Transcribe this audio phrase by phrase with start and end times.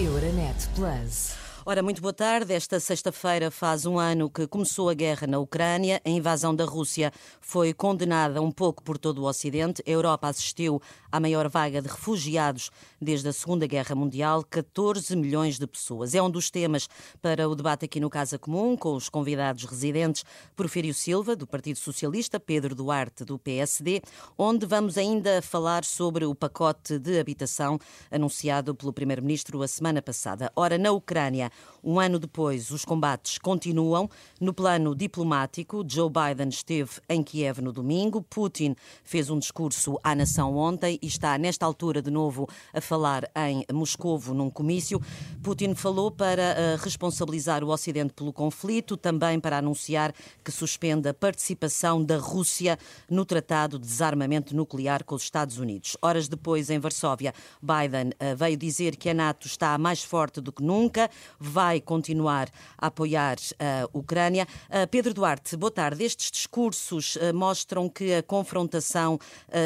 [0.00, 1.34] Euronet Plus.
[1.66, 2.54] Ora, muito boa tarde.
[2.54, 6.00] Esta sexta-feira faz um ano que começou a guerra na Ucrânia.
[6.02, 9.82] A invasão da Rússia foi condenada um pouco por todo o Ocidente.
[9.86, 10.80] A Europa assistiu
[11.10, 12.70] à maior vaga de refugiados
[13.00, 16.14] desde a Segunda Guerra Mundial, 14 milhões de pessoas.
[16.14, 16.88] É um dos temas
[17.20, 21.78] para o debate aqui no Casa Comum, com os convidados residentes Porfírio Silva, do Partido
[21.78, 24.02] Socialista, Pedro Duarte, do PSD,
[24.38, 27.78] onde vamos ainda falar sobre o pacote de habitação
[28.10, 30.52] anunciado pelo Primeiro-Ministro a semana passada.
[30.54, 31.50] Ora, na Ucrânia,
[31.82, 34.08] um ano depois, os combates continuam.
[34.40, 40.14] No plano diplomático, Joe Biden esteve em Kiev no domingo, Putin fez um discurso à
[40.14, 45.00] nação ontem e está, nesta altura, de novo a falar em Moscovo num comício.
[45.42, 50.12] Putin falou para uh, responsabilizar o Ocidente pelo conflito, também para anunciar
[50.44, 52.78] que suspende a participação da Rússia
[53.08, 55.96] no Tratado de Desarmamento Nuclear com os Estados Unidos.
[56.02, 60.52] Horas depois, em Varsóvia, Biden uh, veio dizer que a NATO está mais forte do
[60.52, 64.46] que nunca, vai continuar a apoiar a Ucrânia.
[64.90, 66.04] Pedro Duarte, boa tarde.
[66.04, 69.18] Estes discursos mostram que a confrontação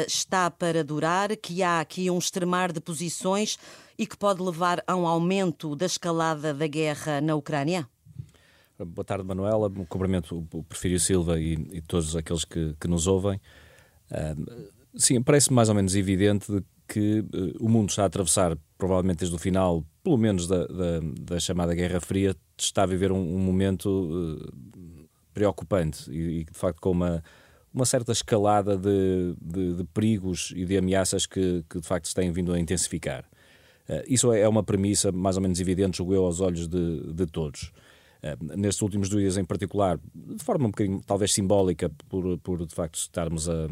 [0.07, 3.57] está para durar, que há aqui um extremar de posições
[3.97, 7.87] e que pode levar a um aumento da escalada da guerra na Ucrânia?
[8.77, 9.71] Boa tarde, Manuela.
[9.87, 13.39] Cumprimento o Prefiro Silva e, e, todos aqueles que, que nos ouvem.
[14.93, 17.23] sim, parece mais ou menos evidente que
[17.61, 21.73] o mundo está a atravessar, provavelmente desde o final pelo menos da, da, da chamada
[21.73, 26.91] Guerra Fria, está a viver um, um momento uh, preocupante e, e, de facto, com
[26.91, 27.23] uma,
[27.75, 32.15] uma certa escalada de, de, de perigos e de ameaças que, que, de facto, se
[32.15, 33.25] têm vindo a intensificar.
[33.89, 37.25] Uh, isso é uma premissa mais ou menos evidente, julgo eu, aos olhos de, de
[37.25, 37.73] todos.
[38.23, 42.73] Uh, nestes últimos dias, em particular, de forma um bocadinho talvez simbólica, por, por de
[42.73, 43.67] facto estarmos a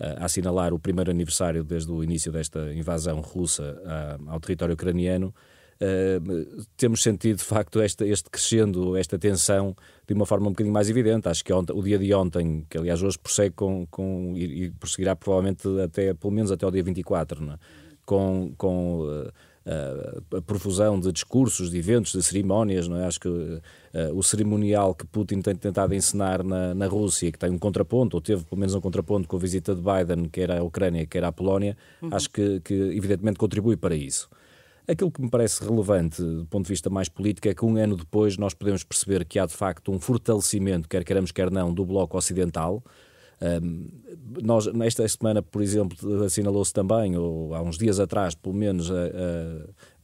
[0.00, 3.78] a assinalar o primeiro aniversário desde o início desta invasão russa
[4.26, 5.34] ao território ucraniano,
[5.82, 9.74] Uh, temos sentido de facto este, este crescendo, esta tensão
[10.06, 11.28] de uma forma um bocadinho mais evidente.
[11.28, 14.70] Acho que ontem, o dia de ontem, que aliás hoje prossegue com, com e, e
[14.70, 17.56] prosseguirá provavelmente até, pelo menos até o dia 24, é?
[18.04, 23.06] com, com uh, a profusão de discursos, de eventos, de cerimónias, não é?
[23.06, 23.60] Acho que uh,
[24.14, 28.20] o cerimonial que Putin tem tentado ensinar na, na Rússia, que tem um contraponto, ou
[28.20, 31.32] teve pelo menos um contraponto com a visita de Biden, quer à Ucrânia, quer à
[31.32, 32.10] Polónia, uhum.
[32.12, 34.28] acho que, que evidentemente contribui para isso.
[34.90, 37.96] Aquilo que me parece relevante do ponto de vista mais político é que um ano
[37.96, 41.84] depois nós podemos perceber que há de facto um fortalecimento, quer queremos, quer não, do
[41.84, 42.82] Bloco Ocidental.
[43.42, 43.88] Um,
[44.42, 48.94] nós, nesta semana, por exemplo, assinalou-se também, ou há uns dias atrás, pelo menos, a,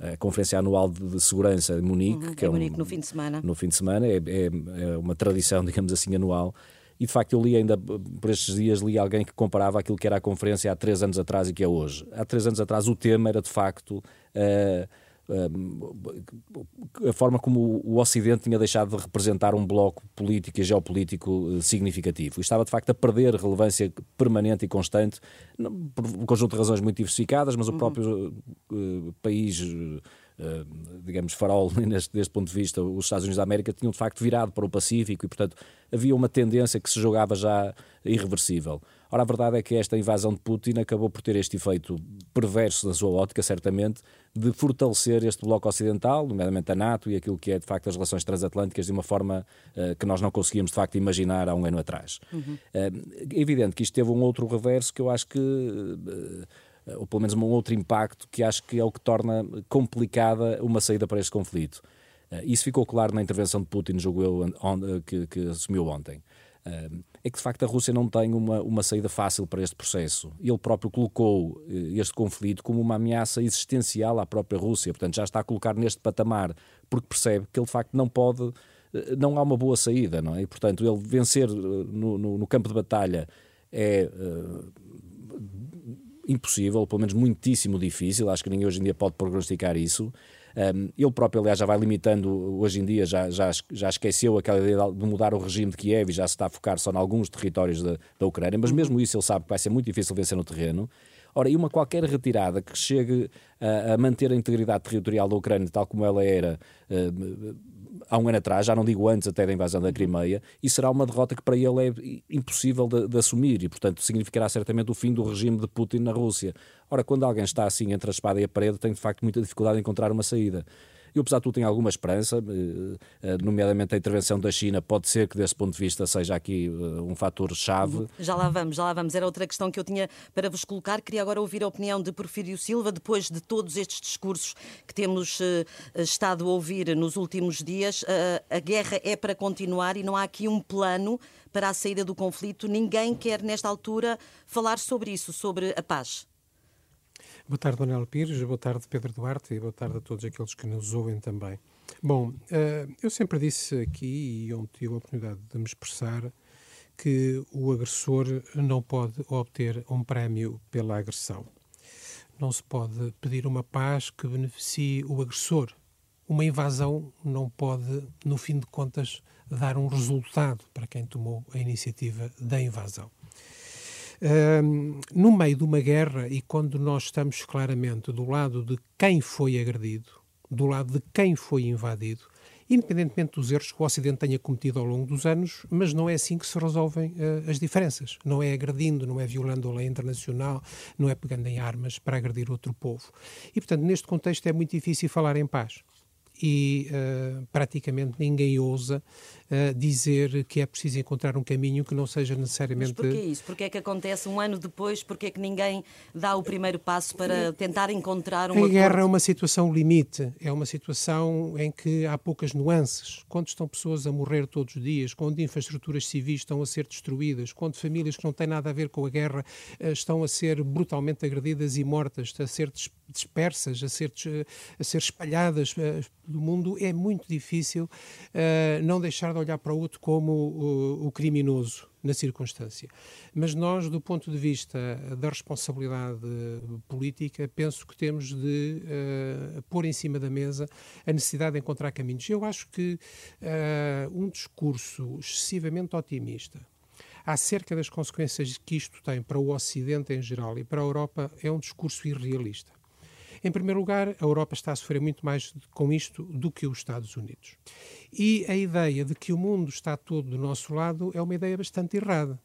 [0.01, 2.25] a, a Conferência Anual de Segurança de Munique.
[2.25, 3.41] Uhum, que é, Munique um, no fim de semana.
[3.43, 4.47] No fim de semana, é, é,
[4.93, 6.55] é uma tradição, digamos assim, anual.
[6.99, 10.07] E de facto eu li ainda por estes dias li alguém que comparava aquilo que
[10.07, 12.07] era a conferência há três anos atrás e que é hoje.
[12.13, 14.89] Há três anos atrás o tema era de facto uh,
[17.09, 21.61] a forma como o Ocidente tinha deixado de representar um bloco político e geopolítico eh,
[21.61, 22.39] significativo.
[22.39, 25.21] E estava, de facto, a perder relevância permanente e constante,
[25.95, 27.79] por um conjunto de razões muito diversificadas, mas o uhum.
[27.79, 28.35] próprio
[28.73, 29.61] uh, país.
[30.39, 30.67] Uh,
[31.03, 34.23] digamos, farol neste, deste ponto de vista, os Estados Unidos da América tinham de facto
[34.23, 35.57] virado para o Pacífico e, portanto,
[35.91, 37.75] havia uma tendência que se jogava já
[38.05, 38.81] irreversível.
[39.11, 41.97] Ora, a verdade é que esta invasão de Putin acabou por ter este efeito
[42.35, 44.03] perverso na sua ótica, certamente,
[44.35, 47.95] de fortalecer este bloco ocidental, nomeadamente a NATO e aquilo que é, de facto, as
[47.95, 51.65] relações transatlânticas de uma forma uh, que nós não conseguíamos, de facto, imaginar há um
[51.65, 52.19] ano atrás.
[52.33, 52.55] Uhum.
[52.55, 55.39] Uh, é evidente que isto teve um outro reverso que eu acho que.
[55.39, 56.45] Uh,
[56.99, 60.81] ou pelo menos um outro impacto que acho que é o que torna complicada uma
[60.81, 61.83] saída para este conflito.
[62.45, 66.23] Isso ficou claro na intervenção de Putin, julgo eu, que, que assumiu ontem
[67.27, 70.33] é que de facto a Rússia não tem uma, uma saída fácil para este processo.
[70.41, 75.25] Ele próprio colocou eh, este conflito como uma ameaça existencial à própria Rússia, portanto já
[75.25, 76.55] está a colocar neste patamar,
[76.91, 78.53] porque percebe que ele de facto não pode,
[78.93, 80.43] eh, não há uma boa saída, não é?
[80.43, 83.29] E portanto ele vencer eh, no, no, no campo de batalha
[83.73, 84.09] é.
[86.27, 90.13] Impossível, pelo menos muitíssimo difícil, acho que ninguém hoje em dia pode prognosticar isso.
[90.57, 94.59] Um, ele próprio, aliás, já vai limitando, hoje em dia já, já, já esqueceu aquela
[94.59, 96.97] ideia de mudar o regime de Kiev e já se está a focar só em
[96.97, 100.17] alguns territórios da, da Ucrânia, mas mesmo isso ele sabe que vai ser muito difícil
[100.17, 100.89] vencer no terreno.
[101.35, 103.31] Ora, e uma qualquer retirada que chegue
[103.61, 106.59] a, a manter a integridade territorial da Ucrânia tal como ela era
[106.89, 107.55] uh,
[108.09, 110.91] há um ano atrás, já não digo antes até da invasão da Crimeia, e será
[110.91, 114.95] uma derrota que para ele é impossível de, de, assumir e, portanto, significará certamente o
[114.95, 116.55] fim do regime de Putin na Rússia.
[116.91, 119.41] Ora, quando alguém está assim entre a espada e a parede, tem de facto muita
[119.41, 120.65] dificuldade em encontrar uma saída.
[121.17, 122.45] Eu, apesar de tudo, tenho alguma esperança,
[123.43, 127.15] nomeadamente a intervenção da China, pode ser que, desse ponto de vista, seja aqui um
[127.15, 128.07] fator-chave.
[128.19, 129.15] Já lá vamos, já lá vamos.
[129.15, 131.01] Era outra questão que eu tinha para vos colocar.
[131.01, 134.55] Queria agora ouvir a opinião de Porfírio Silva, depois de todos estes discursos
[134.87, 135.39] que temos
[135.95, 138.05] estado a ouvir nos últimos dias.
[138.51, 141.19] A guerra é para continuar e não há aqui um plano
[141.51, 142.69] para a saída do conflito.
[142.69, 146.27] Ninguém quer, nesta altura, falar sobre isso, sobre a paz.
[147.49, 150.67] Boa tarde, Manuel Pires, boa tarde, Pedro Duarte, e boa tarde a todos aqueles que
[150.67, 151.59] nos ouvem também.
[152.03, 156.33] Bom, eh, eu sempre disse aqui, e ontem tive a oportunidade de me expressar,
[156.97, 161.47] que o agressor não pode obter um prémio pela agressão.
[162.39, 165.73] Não se pode pedir uma paz que beneficie o agressor.
[166.29, 171.59] Uma invasão não pode, no fim de contas, dar um resultado para quem tomou a
[171.59, 173.11] iniciativa da invasão.
[175.15, 179.61] No meio de uma guerra e quando nós estamos claramente do lado de quem foi
[179.61, 180.11] agredido,
[180.51, 182.23] do lado de quem foi invadido,
[182.69, 186.15] independentemente dos erros que o Ocidente tenha cometido ao longo dos anos, mas não é
[186.15, 188.19] assim que se resolvem uh, as diferenças.
[188.25, 190.63] Não é agredindo, não é violando a lei internacional,
[190.99, 193.13] não é pegando em armas para agredir outro povo.
[193.55, 195.83] E, portanto, neste contexto é muito difícil falar em paz
[196.43, 199.03] e uh, praticamente ninguém ousa
[199.51, 202.95] uh, dizer que é preciso encontrar um caminho que não seja necessariamente.
[202.97, 203.45] Mas porquê isso?
[203.45, 205.03] Porquê é que acontece um ano depois?
[205.03, 205.85] Porquê é que ninguém
[206.15, 210.53] dá o primeiro passo para tentar encontrar um A guerra é uma situação limite, é
[210.53, 213.25] uma situação em que há poucas nuances.
[213.29, 217.53] Quando estão pessoas a morrer todos os dias, quando infraestruturas civis estão a ser destruídas,
[217.53, 219.45] quando famílias que não têm nada a ver com a guerra
[219.81, 222.73] uh, estão a ser brutalmente agredidas e mortas, a ser
[223.09, 224.13] dispersas, a ser,
[224.79, 225.75] a ser espalhadas
[226.27, 231.07] do mundo, é muito difícil uh, não deixar de olhar para o outro como o,
[231.07, 232.89] o criminoso na circunstância.
[233.35, 234.79] Mas nós, do ponto de vista
[235.19, 236.21] da responsabilidade
[236.89, 238.83] política, penso que temos de
[239.59, 240.69] uh, pôr em cima da mesa
[241.07, 242.29] a necessidade de encontrar caminhos.
[242.29, 242.99] Eu acho que
[243.43, 246.61] uh, um discurso excessivamente otimista
[247.27, 251.33] acerca das consequências que isto tem para o Ocidente em geral e para a Europa
[251.43, 252.76] é um discurso irrealista.
[253.43, 256.79] Em primeiro lugar, a Europa está a sofrer muito mais com isto do que os
[256.79, 257.57] Estados Unidos.
[258.13, 261.57] E a ideia de que o mundo está todo do nosso lado é uma ideia
[261.57, 262.39] bastante errada.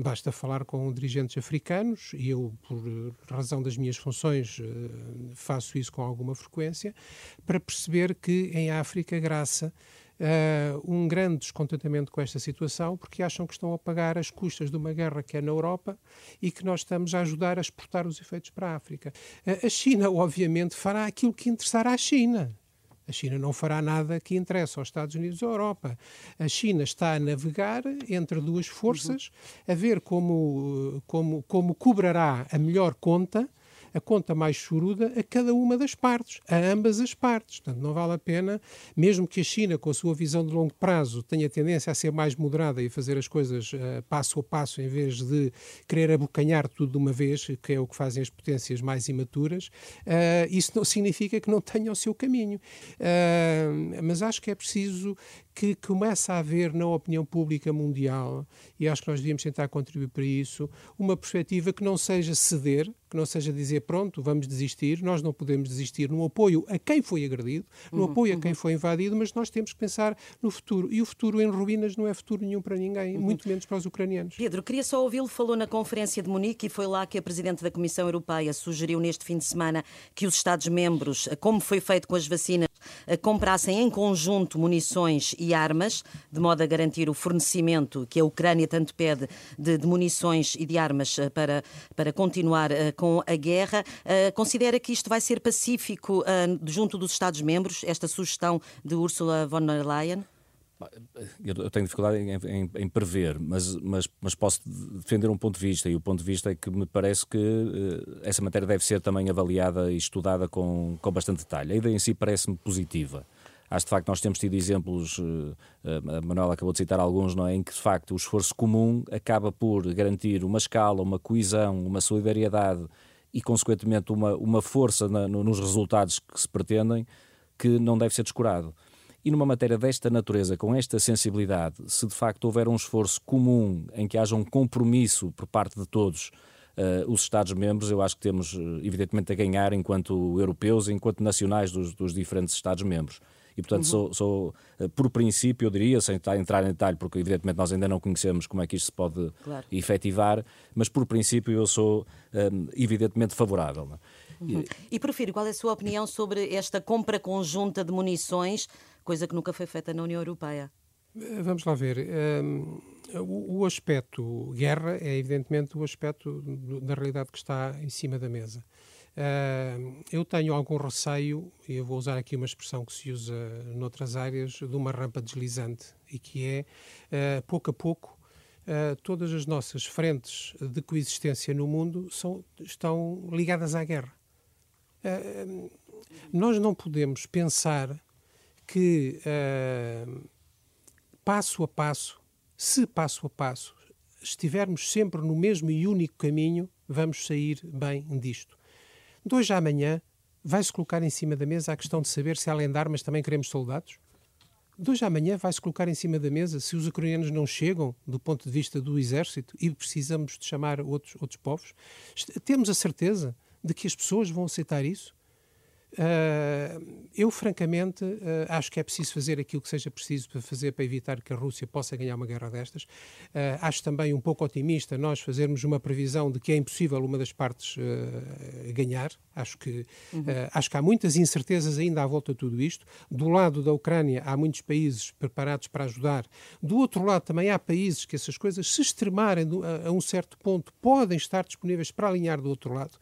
[0.00, 2.80] Basta falar com dirigentes africanos, e eu, por
[3.28, 6.94] razão das minhas funções, eh, faço isso com alguma frequência,
[7.44, 9.72] para perceber que em África, graça
[10.20, 14.70] uh, um grande descontentamento com esta situação, porque acham que estão a pagar as custas
[14.70, 15.98] de uma guerra que é na Europa
[16.40, 19.12] e que nós estamos a ajudar a exportar os efeitos para a África.
[19.46, 22.54] Uh, a China, obviamente, fará aquilo que interessará à China.
[23.08, 25.98] A China não fará nada que interesse aos Estados Unidos ou à Europa.
[26.38, 29.30] A China está a navegar entre duas forças,
[29.66, 33.48] a ver como, como, como cobrará a melhor conta
[33.92, 37.60] a conta mais choruda a cada uma das partes, a ambas as partes.
[37.60, 38.60] Portanto, não vale a pena,
[38.96, 42.12] mesmo que a China, com a sua visão de longo prazo, tenha tendência a ser
[42.12, 45.52] mais moderada e fazer as coisas uh, passo a passo, em vez de
[45.86, 49.68] querer abocanhar tudo de uma vez, que é o que fazem as potências mais imaturas,
[50.06, 52.60] uh, isso não significa que não tenha o seu caminho.
[52.98, 55.16] Uh, mas acho que é preciso
[55.58, 58.46] que começa a haver na opinião pública mundial,
[58.78, 62.88] e acho que nós devíamos tentar contribuir para isso, uma perspectiva que não seja ceder,
[63.10, 67.02] que não seja dizer pronto, vamos desistir, nós não podemos desistir no apoio a quem
[67.02, 68.54] foi agredido, no uhum, apoio a quem uhum.
[68.54, 70.92] foi invadido, mas nós temos que pensar no futuro.
[70.92, 73.22] E o futuro em ruínas não é futuro nenhum para ninguém, uhum.
[73.22, 74.36] muito menos para os ucranianos.
[74.36, 77.64] Pedro, queria só ouvi-lo, falou na Conferência de Munique e foi lá que a Presidente
[77.64, 79.84] da Comissão Europeia sugeriu neste fim de semana
[80.14, 82.67] que os Estados-membros, como foi feito com as vacinas,
[83.22, 88.66] comprassem em conjunto munições e armas, de modo a garantir o fornecimento que a Ucrânia
[88.66, 91.62] tanto pede de, de munições e de armas eh, para,
[91.94, 93.84] para continuar uh, com a guerra.
[94.04, 96.24] Uh, considera que isto vai ser pacífico
[96.64, 100.24] junto dos Estados-membros, esta sugestão de Ursula von der Leyen?
[101.44, 105.66] Eu tenho dificuldade em, em, em, prever, mas, mas, mas posso defender um ponto de
[105.66, 108.84] vista, e o ponto de vista é que me parece que uh, essa matéria deve
[108.84, 111.72] ser também avaliada e estudada com, com bastante detalhe.
[111.72, 113.26] A ideia em si parece-me positiva.
[113.68, 117.46] Acho de facto nós temos tido exemplos, uh, a Manuela acabou de citar alguns, não
[117.46, 117.54] é?
[117.54, 122.00] em que de facto o esforço comum acaba por garantir uma escala, uma coesão, uma
[122.00, 122.86] solidariedade
[123.34, 127.04] e, consequentemente, uma, uma força na, no, nos resultados que se pretendem
[127.58, 128.72] que não deve ser descurado.
[129.24, 133.86] E numa matéria desta natureza, com esta sensibilidade, se de facto houver um esforço comum
[133.92, 136.30] em que haja um compromisso por parte de todos
[136.76, 141.72] uh, os Estados-membros, eu acho que temos, eh, evidentemente, a ganhar enquanto europeus, enquanto nacionais
[141.72, 143.20] dos, dos diferentes Estados-membros.
[143.56, 143.90] E, portanto, uhum.
[143.90, 147.88] sou, sou, eh, por princípio, eu diria, sem entrar em detalhe, porque evidentemente nós ainda
[147.88, 149.66] não conhecemos como é que isto se pode claro.
[149.72, 153.98] efetivar, mas por princípio eu sou, um, evidentemente, favorável.
[154.40, 154.62] Uhum.
[154.88, 158.68] E prefiro, qual é a sua opinião sobre esta compra conjunta de munições,
[159.08, 160.70] coisa que nunca foi feita na União Europeia?
[161.16, 161.96] Eh, vamos lá ver.
[162.44, 162.78] Um,
[163.14, 166.42] o, o, aspecto guerra é evidentemente o aspecto
[166.82, 168.62] da realidade que está em cima da mesa.
[169.16, 173.34] Uh, eu tenho algum receio, e eu vou usar aqui uma expressão que se usa
[173.74, 178.18] noutras áreas, de uma rampa deslizante, e que é, uh, pouco a pouco,
[178.66, 184.12] uh, todas as nossas frentes de coexistência no mundo são, estão ligadas à guerra.
[186.30, 187.98] nós não podemos pensar
[188.68, 189.18] que,
[191.24, 192.20] passo a passo,
[192.56, 193.74] se passo a passo
[194.22, 198.58] estivermos sempre no mesmo e único caminho, vamos sair bem disto.
[199.24, 200.00] De hoje à amanhã,
[200.44, 203.22] vai-se colocar em cima da mesa a questão de saber se além de armas também
[203.22, 203.98] queremos soldados?
[204.78, 207.94] De hoje à amanhã vai-se colocar em cima da mesa se os ucranianos não chegam
[208.06, 211.74] do ponto de vista do exército e precisamos de chamar outros, outros povos?
[212.44, 215.14] Temos a certeza de que as pessoas vão aceitar isso?
[215.92, 218.18] Uh, eu, francamente, uh,
[218.48, 221.36] acho que é preciso fazer aquilo que seja preciso para fazer para evitar que a
[221.36, 222.82] Rússia possa ganhar uma guerra destas.
[222.82, 227.16] Uh, acho também um pouco otimista nós fazermos uma previsão de que é impossível uma
[227.16, 227.76] das partes
[228.72, 229.10] ganhar.
[229.34, 230.24] Acho que, uhum.
[230.52, 232.84] acho que há muitas incertezas ainda à volta de tudo isto.
[233.10, 236.26] Do lado da Ucrânia, há muitos países preparados para ajudar.
[236.62, 239.46] Do outro lado, também há países que essas coisas, se extremarem
[239.84, 242.98] a, a um certo ponto, podem estar disponíveis para alinhar do outro lado.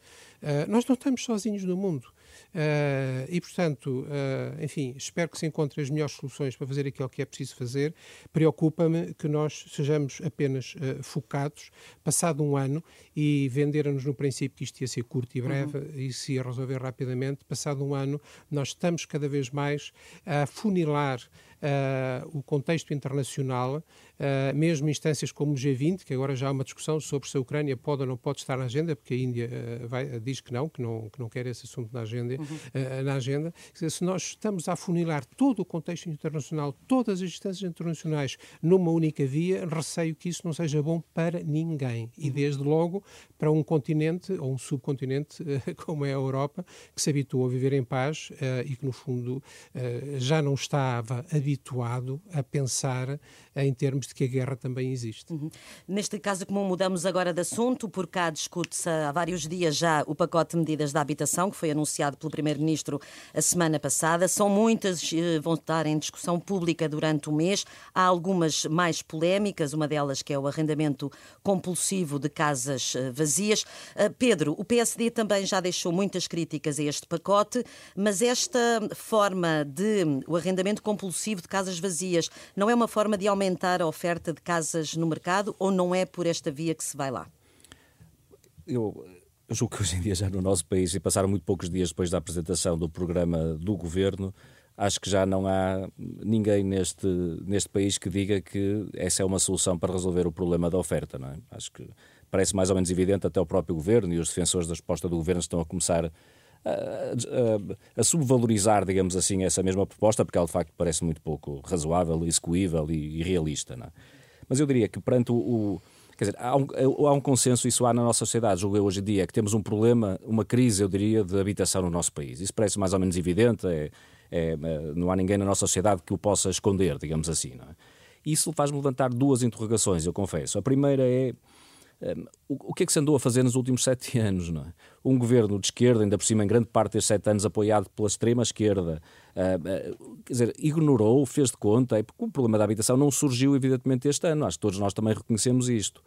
[0.67, 2.07] nós não estamos sozinhos no mundo.
[2.53, 7.09] Uh, e, portanto, uh, enfim, espero que se encontrem as melhores soluções para fazer aquilo
[7.09, 7.93] que é preciso fazer.
[8.31, 11.71] Preocupa-me que nós sejamos apenas uh, focados,
[12.03, 12.83] passado um ano,
[13.15, 15.89] e venderam-nos no princípio que isto ia ser curto e breve uhum.
[15.95, 17.43] e se ia resolver rapidamente.
[17.45, 19.91] Passado um ano, nós estamos cada vez mais
[20.25, 21.19] a funilar
[21.61, 26.63] uh, o contexto internacional, uh, mesmo instâncias como o G20, que agora já há uma
[26.63, 29.49] discussão sobre se a Ucrânia pode ou não pode estar na agenda, porque a Índia
[29.83, 32.35] uh, vai, diz que não, que não, que não quer esse assunto na agenda.
[32.37, 33.03] Uhum.
[33.03, 33.53] na agenda.
[33.73, 38.91] Dizer, se nós estamos a funilar todo o contexto internacional, todas as instâncias internacionais numa
[38.91, 42.11] única via, receio que isso não seja bom para ninguém.
[42.17, 42.33] E uhum.
[42.33, 43.03] desde logo
[43.37, 45.43] para um continente ou um subcontinente
[45.85, 48.31] como é a Europa, que se habituou a viver em paz
[48.65, 49.41] e que, no fundo,
[50.17, 53.17] já não estava habituado habituado a pensar
[53.55, 55.31] em termos de que a guerra também existe.
[55.31, 55.49] Uhum.
[55.87, 60.13] Neste caso, como mudamos agora de assunto, por cá discute-se há vários dias já o
[60.13, 62.99] pacote de medidas da habitação, que foi anunciado pelo Primeiro-Ministro
[63.33, 64.27] a semana passada.
[64.27, 67.65] São muitas, eh, vão estar em discussão pública durante o mês.
[67.95, 71.09] Há algumas mais polémicas, uma delas que é o arrendamento
[71.41, 73.65] compulsivo de casas eh, vazias.
[73.95, 77.63] Eh, Pedro, o PSD também já deixou muitas críticas a este pacote,
[77.95, 78.59] mas esta
[78.93, 83.87] forma de o arrendamento compulsivo de casas vazias não é uma forma de aumentar a
[83.87, 87.27] oferta de casas no mercado ou não é por esta via que se vai lá?
[88.65, 89.05] Eu,
[89.47, 91.89] eu julgo que hoje em dia já no nosso país, e passaram muito poucos dias
[91.89, 94.33] depois da apresentação do programa do governo,
[94.75, 97.07] acho que já não há ninguém neste,
[97.45, 101.17] neste país que diga que essa é uma solução para resolver o problema da oferta.
[101.17, 101.37] Não é?
[101.49, 101.89] Acho que
[102.29, 105.15] parece mais ou menos evidente, até o próprio governo e os defensores da resposta do
[105.15, 106.11] governo estão a começar
[106.67, 111.61] a, a, subvalorizar, digamos assim, essa mesma proposta, porque ela de facto parece muito pouco
[111.65, 113.73] razoável, execuível e, e realista.
[113.73, 113.89] É?
[114.47, 115.81] Mas eu diria que perante o, o
[116.17, 116.65] Quer dizer, há um,
[117.05, 119.53] há um, consenso, isso há na nossa sociedade, julgo eu hoje em dia, que temos
[119.53, 122.41] um problema, uma crise, eu diria, de habitação no nosso país.
[122.41, 123.91] Isso parece mais ou menos evidente, é,
[124.31, 124.57] é, é
[124.95, 127.51] não há ninguém na nossa sociedade que o possa esconder, digamos assim.
[127.51, 127.75] É?
[128.25, 130.57] Isso faz-me levantar duas interrogações, eu confesso.
[130.57, 131.33] A primeira é
[132.47, 134.49] o que é que se andou a fazer nos últimos sete anos?
[134.49, 134.73] Não é?
[135.07, 138.07] Um governo de esquerda, ainda por cima em grande parte destes sete anos apoiado pela
[138.07, 139.01] extrema esquerda,
[139.35, 144.07] uh, quer dizer, ignorou, fez de conta, porque o problema da habitação não surgiu evidentemente
[144.07, 146.01] este ano, acho que todos nós também reconhecemos isto.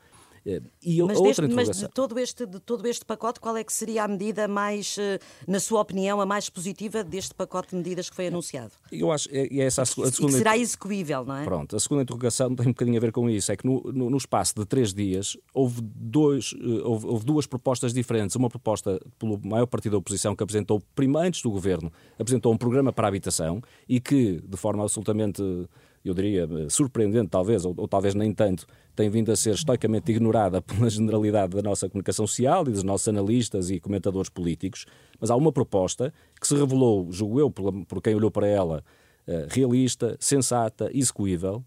[0.45, 3.73] Eh, e mas, deste, mas de todo, este, de todo este pacote, qual é que
[3.73, 8.09] seria a medida mais, eh, na sua opinião, a mais positiva deste pacote de medidas
[8.09, 8.73] que foi anunciado?
[8.91, 10.33] Eu acho, é, é essa a, a segunda...
[10.33, 11.45] E será execuível, não é?
[11.45, 14.11] Pronto, a segunda interrogação tem um bocadinho a ver com isso, é que no, no,
[14.11, 19.01] no espaço de três dias houve, dois, eh, houve, houve, duas propostas diferentes, uma proposta
[19.19, 20.83] pelo maior partido da oposição que apresentou,
[21.19, 25.43] antes do governo, apresentou um programa para a habitação e que, de forma absolutamente
[26.05, 28.67] eu diria, surpreendente talvez, ou, ou, talvez nem tanto,
[28.97, 33.07] tem vindo a ser estoicamente ignorada pela generalidade da nossa comunicação social e dos nossos
[33.09, 34.87] analistas e comentadores políticos,
[35.21, 38.83] mas há uma proposta que se revelou, julgo eu, por, por quem olhou para ela,
[39.29, 41.63] uh, realista, sensata, execuível,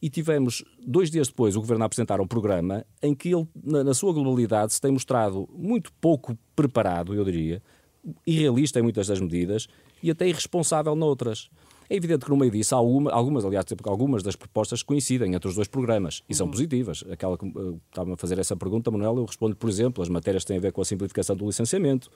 [0.00, 3.82] e tivemos, dois dias depois, o Governo a apresentar um programa em que ele, na,
[3.82, 7.62] na sua globalidade, se tem mostrado muito pouco preparado, eu diria,
[8.26, 9.66] irrealista em muitas das medidas
[10.02, 11.50] e até irresponsável noutras.
[11.88, 15.48] É evidente que no meio disso há alguma, algumas, aliás, algumas das propostas coincidem entre
[15.48, 16.52] os dois programas e são uhum.
[16.52, 17.04] positivas.
[17.10, 20.44] Aquela que uh, estava a fazer essa pergunta, Manuel, eu respondo, por exemplo, as matérias
[20.44, 22.10] que têm a ver com a simplificação do licenciamento,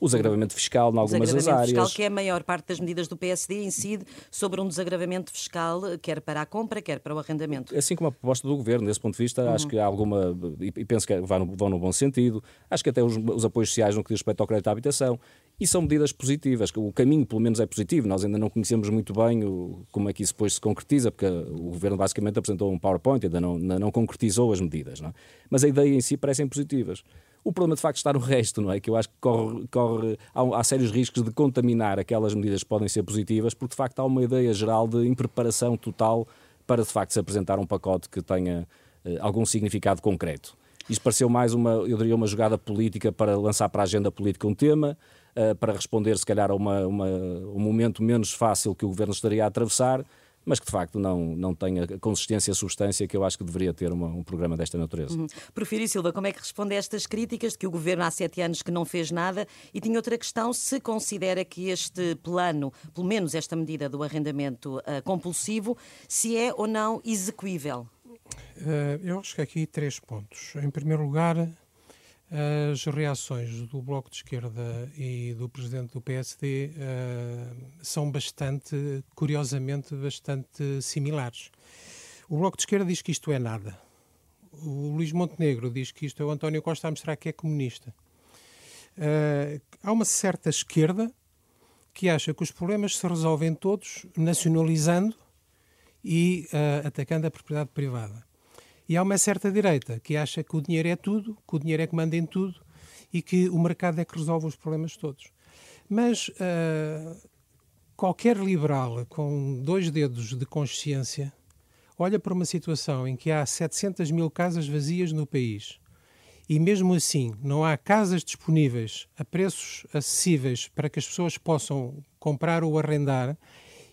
[0.00, 1.70] o desagravamento fiscal em algumas das áreas.
[1.70, 5.82] fiscal, que é a maior parte das medidas do PSD, incide sobre um desagravamento fiscal,
[6.02, 7.76] quer para a compra, quer para o arrendamento.
[7.76, 9.54] Assim como a proposta do Governo, desse ponto de vista, uhum.
[9.54, 12.90] acho que há alguma, e penso que vão no, vão no bom sentido, acho que
[12.90, 15.18] até os, os apoios sociais no que diz respeito ao crédito à habitação,
[15.58, 16.70] e são medidas positivas.
[16.76, 18.08] O caminho, pelo menos, é positivo.
[18.08, 21.26] Nós ainda não conhecemos muito bem o, como é que isso depois se concretiza, porque
[21.26, 25.00] o Governo basicamente apresentou um PowerPoint, ainda não, ainda não concretizou as medidas.
[25.00, 25.12] Não é?
[25.48, 27.04] Mas a ideia em si parecem positivas.
[27.44, 28.80] O problema, de facto, está no resto, não é?
[28.80, 32.68] Que eu acho que corre, corre há, há, sérios riscos de contaminar aquelas medidas que
[32.68, 36.26] podem ser positivas, porque, de facto, há uma ideia geral de impreparação total
[36.66, 38.66] para, de facto, se apresentar um pacote que tenha
[39.04, 40.56] eh, algum significado concreto.
[40.88, 44.46] Isto pareceu mais uma, eu diria, uma jogada política para lançar para a agenda política
[44.46, 44.96] um tema,
[45.58, 49.44] para responder, se calhar, a uma, uma, um momento menos fácil que o governo estaria
[49.44, 50.04] a atravessar,
[50.44, 53.38] mas que de facto não, não tem a consistência e a substância que eu acho
[53.38, 55.16] que deveria ter uma, um programa desta natureza.
[55.16, 55.26] Uhum.
[55.54, 58.40] Porfírio Silva, como é que responde a estas críticas de que o governo há sete
[58.40, 59.46] anos que não fez nada?
[59.72, 64.78] E tinha outra questão: se considera que este plano, pelo menos esta medida do arrendamento
[64.78, 65.76] uh, compulsivo,
[66.08, 67.86] se é ou não execuível?
[68.56, 70.54] Uh, eu acho que aqui três pontos.
[70.56, 71.48] Em primeiro lugar,
[72.30, 77.46] as reações do Bloco de Esquerda e do Presidente do PSD uh, eh,
[77.82, 81.50] são bastante, curiosamente, bastante similares.
[82.28, 83.78] O Bloco de Esquerda diz que isto é nada.
[84.52, 87.94] O Luís Montenegro diz que isto é o António Costa a mostrar que é comunista.
[88.96, 91.12] Uh, há uma certa esquerda
[91.92, 95.16] que acha que os problemas se resolvem todos nacionalizando
[96.02, 98.24] e uh, atacando a propriedade privada.
[98.88, 101.82] E há uma certa direita que acha que o dinheiro é tudo, que o dinheiro
[101.82, 102.60] é que manda em tudo
[103.12, 105.24] e que o mercado é que resolve os problemas todos.
[105.88, 107.28] Mas uh,
[107.96, 111.32] qualquer liberal com dois dedos de consciência
[111.98, 115.78] olha para uma situação em que há 700 mil casas vazias no país
[116.48, 122.02] e mesmo assim não há casas disponíveis a preços acessíveis para que as pessoas possam
[122.18, 123.38] comprar ou arrendar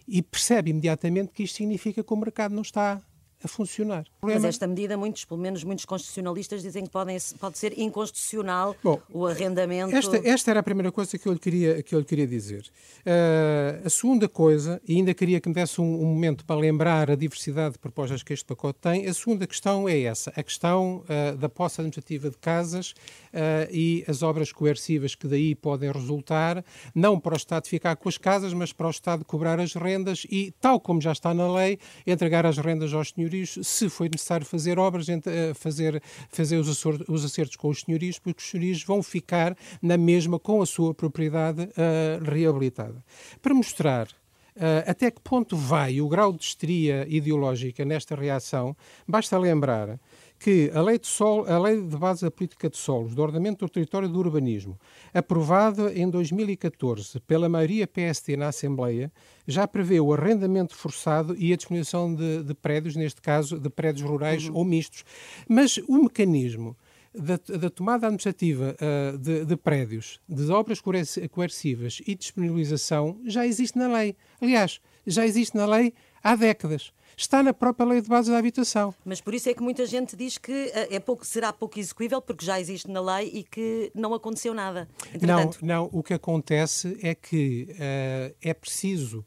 [0.07, 3.01] e percebe imediatamente que isto significa que o mercado não está
[3.43, 4.05] a funcionar.
[4.21, 9.01] Mas esta medida, muitos, pelo menos muitos constitucionalistas, dizem que podem, pode ser inconstitucional Bom,
[9.11, 9.95] o arrendamento.
[9.95, 12.65] Esta, esta, era a primeira coisa que eu lhe queria, que eu lhe queria dizer.
[12.99, 17.09] Uh, a segunda coisa, e ainda queria que me desse um, um, momento para lembrar
[17.09, 21.03] a diversidade de propostas que este pacote tem, a segunda questão é essa, a questão
[21.03, 26.63] uh, da posse administrativa de casas uh, e as obras coercivas que daí podem resultar,
[26.93, 30.25] não para o Estado ficar com as casas, mas para o Estado cobrar as rendas
[30.29, 34.45] e, tal como já está na lei, entregar as rendas aos senhorios, se for necessário
[34.45, 39.55] fazer obras, eh, fazer, fazer os acertos com os senhorios, porque os senhorios vão ficar
[39.81, 43.03] na mesma com a sua propriedade uh, reabilitada.
[43.41, 44.07] Para mostrar
[44.53, 48.75] Uh, até que ponto vai o grau de histeria ideológica nesta reação,
[49.07, 49.97] basta lembrar
[50.41, 53.63] que a lei, de sol, a lei de base da política de solos, do ordenamento
[53.63, 54.75] do território e do urbanismo,
[55.13, 59.11] aprovada em 2014 pela maioria PST na Assembleia,
[59.45, 64.09] já prevê o arrendamento forçado e a disponibilização de, de prédios, neste caso de prédios
[64.09, 64.55] rurais uhum.
[64.55, 65.03] ou mistos.
[65.47, 66.75] Mas o mecanismo
[67.13, 73.77] da, da tomada administrativa uh, de, de, prédios, de obras coercivas e disponibilização já existe
[73.77, 74.15] na lei.
[74.41, 78.93] Aliás, já existe na lei há décadas está na própria lei de base da habitação.
[79.05, 82.21] Mas por isso é que muita gente diz que eh, é pouco, será pouco execuível,
[82.21, 84.87] porque já existe na lei e que não aconteceu nada.
[85.13, 85.59] Entretanto...
[85.61, 89.25] Não, não, o que acontece é que uh, é preciso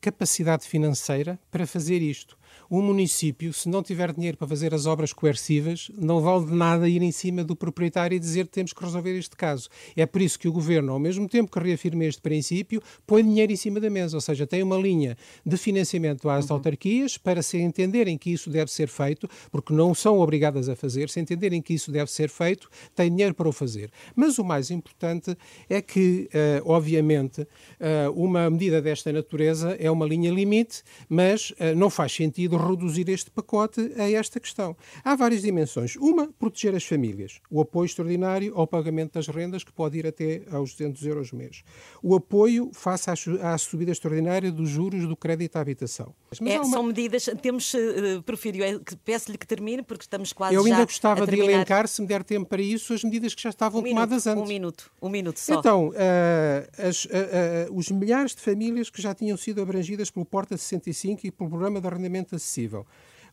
[0.00, 2.38] capacidade financeira para fazer isto
[2.70, 6.88] um município, se não tiver dinheiro para fazer as obras coercivas, não vale de nada
[6.88, 9.68] ir em cima do proprietário e dizer que temos que resolver este caso.
[9.96, 13.52] É por isso que o Governo, ao mesmo tempo que reafirma este princípio, põe dinheiro
[13.52, 16.56] em cima da mesa, ou seja, tem uma linha de financiamento às uhum.
[16.56, 21.10] autarquias para se entenderem que isso deve ser feito, porque não são obrigadas a fazer,
[21.10, 23.90] se entenderem que isso deve ser feito, tem dinheiro para o fazer.
[24.14, 25.36] Mas o mais importante
[25.68, 31.74] é que, uh, obviamente, uh, uma medida desta natureza é uma linha limite, mas uh,
[31.76, 34.76] não faz sentido reduzir este pacote a esta questão.
[35.04, 35.96] Há várias dimensões.
[35.96, 37.40] Uma, proteger as famílias.
[37.50, 41.62] O apoio extraordinário ao pagamento das rendas, que pode ir até aos 200 euros mês.
[42.02, 46.14] O apoio face à, subida extraordinária dos juros do crédito à habitação.
[46.44, 46.70] É, uma...
[46.70, 51.26] São medidas, temos, uh, Porfírio, é peço-lhe que termine, porque estamos quase Eu ainda gostava
[51.26, 54.24] de elencar, se me der tempo para isso, as medidas que já estavam um tomadas
[54.24, 54.44] minuto, antes.
[54.44, 55.54] Um minuto, um minuto só.
[55.58, 57.08] Então, uh, as, uh,
[57.72, 61.80] os milhares de famílias que já tinham sido abrangidas pelo Porta 65 e pelo Programa
[61.80, 62.86] de Arrendamento Acessível acessível.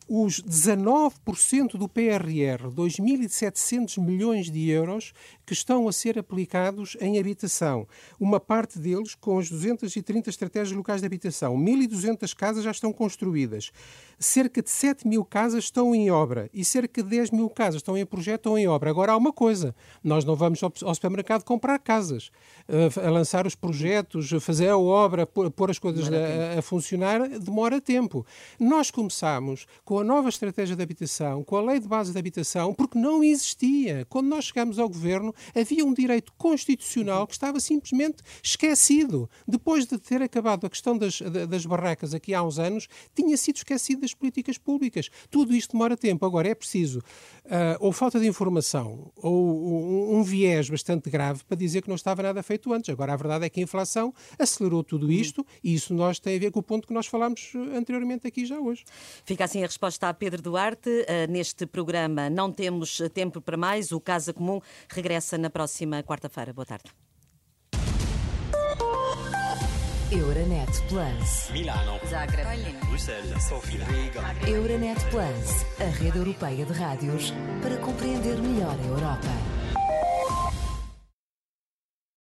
[0.08, 5.12] Os 19% do PRR, 2.700 milhões de euros,
[5.44, 7.86] que estão a ser aplicados em habitação.
[8.18, 11.56] Uma parte deles com as 230 estratégias locais de habitação.
[11.56, 13.70] 1.200 casas já estão construídas.
[14.18, 17.96] Cerca de 7 mil casas estão em obra e cerca de 10 mil casas estão
[17.96, 18.90] em projeto ou em obra.
[18.90, 22.30] Agora há uma coisa: nós não vamos ao supermercado comprar casas,
[22.66, 27.80] eh, a lançar os projetos, fazer a obra, pôr as coisas a, a funcionar, demora
[27.80, 28.26] tempo.
[28.58, 32.74] Nós começámos com a nova estratégia de habitação, com a lei de base de habitação,
[32.74, 34.06] porque não existia.
[34.08, 39.28] Quando nós chegámos ao governo, havia um direito constitucional que estava simplesmente esquecido.
[39.46, 43.56] Depois de ter acabado a questão das, das barracas aqui há uns anos, tinha sido
[43.56, 45.08] esquecido das políticas públicas.
[45.30, 46.24] Tudo isto demora tempo.
[46.24, 51.56] Agora é preciso uh, ou falta de informação ou um, um viés bastante grave para
[51.56, 52.90] dizer que não estava nada feito antes.
[52.90, 56.38] Agora a verdade é que a inflação acelerou tudo isto e isso nós tem a
[56.38, 58.84] ver com o ponto que nós falámos anteriormente aqui já hoje.
[59.24, 60.88] Fica assim a resposta a Pedro Duarte.
[60.90, 63.92] Uh, neste programa não temos tempo para mais.
[63.92, 66.52] O Casa Comum regressa na próxima quarta-feira.
[66.52, 66.90] Boa tarde.
[70.10, 71.50] Euronet Plus.
[71.52, 72.00] Milano.
[72.08, 72.46] Zagreb.
[72.86, 73.42] Bruxelas.
[73.42, 73.84] Sofia.
[73.84, 74.50] Riga.
[74.50, 79.57] Euronet Plus, a rede europeia de rádios para compreender melhor a Europa.